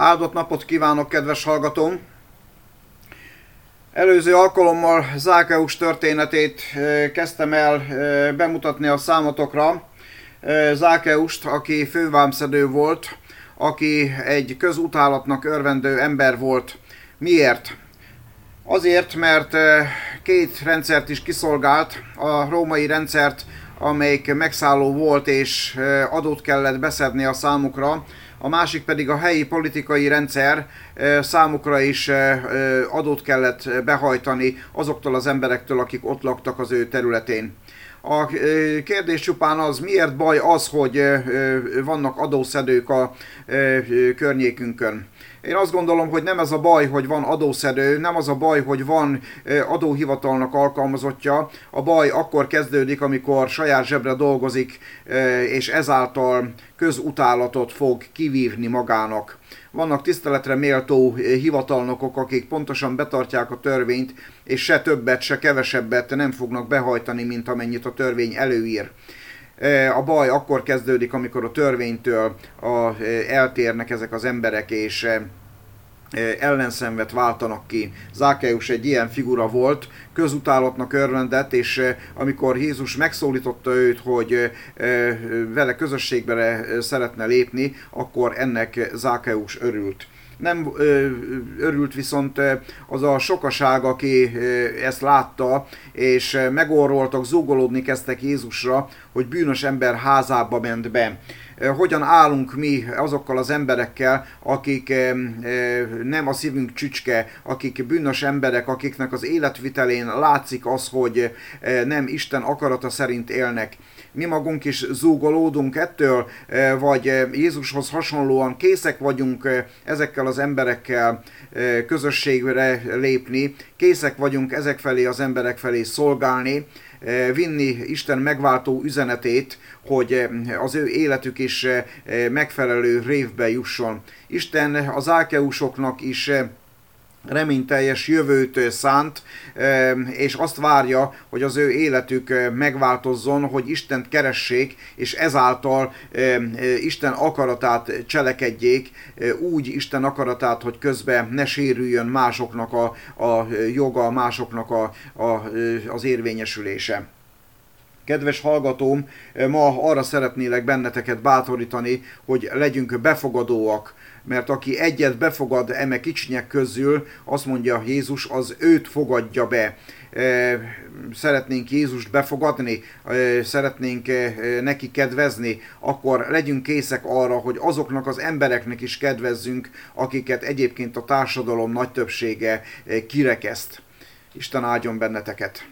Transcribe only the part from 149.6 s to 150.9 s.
Isten akaratát, hogy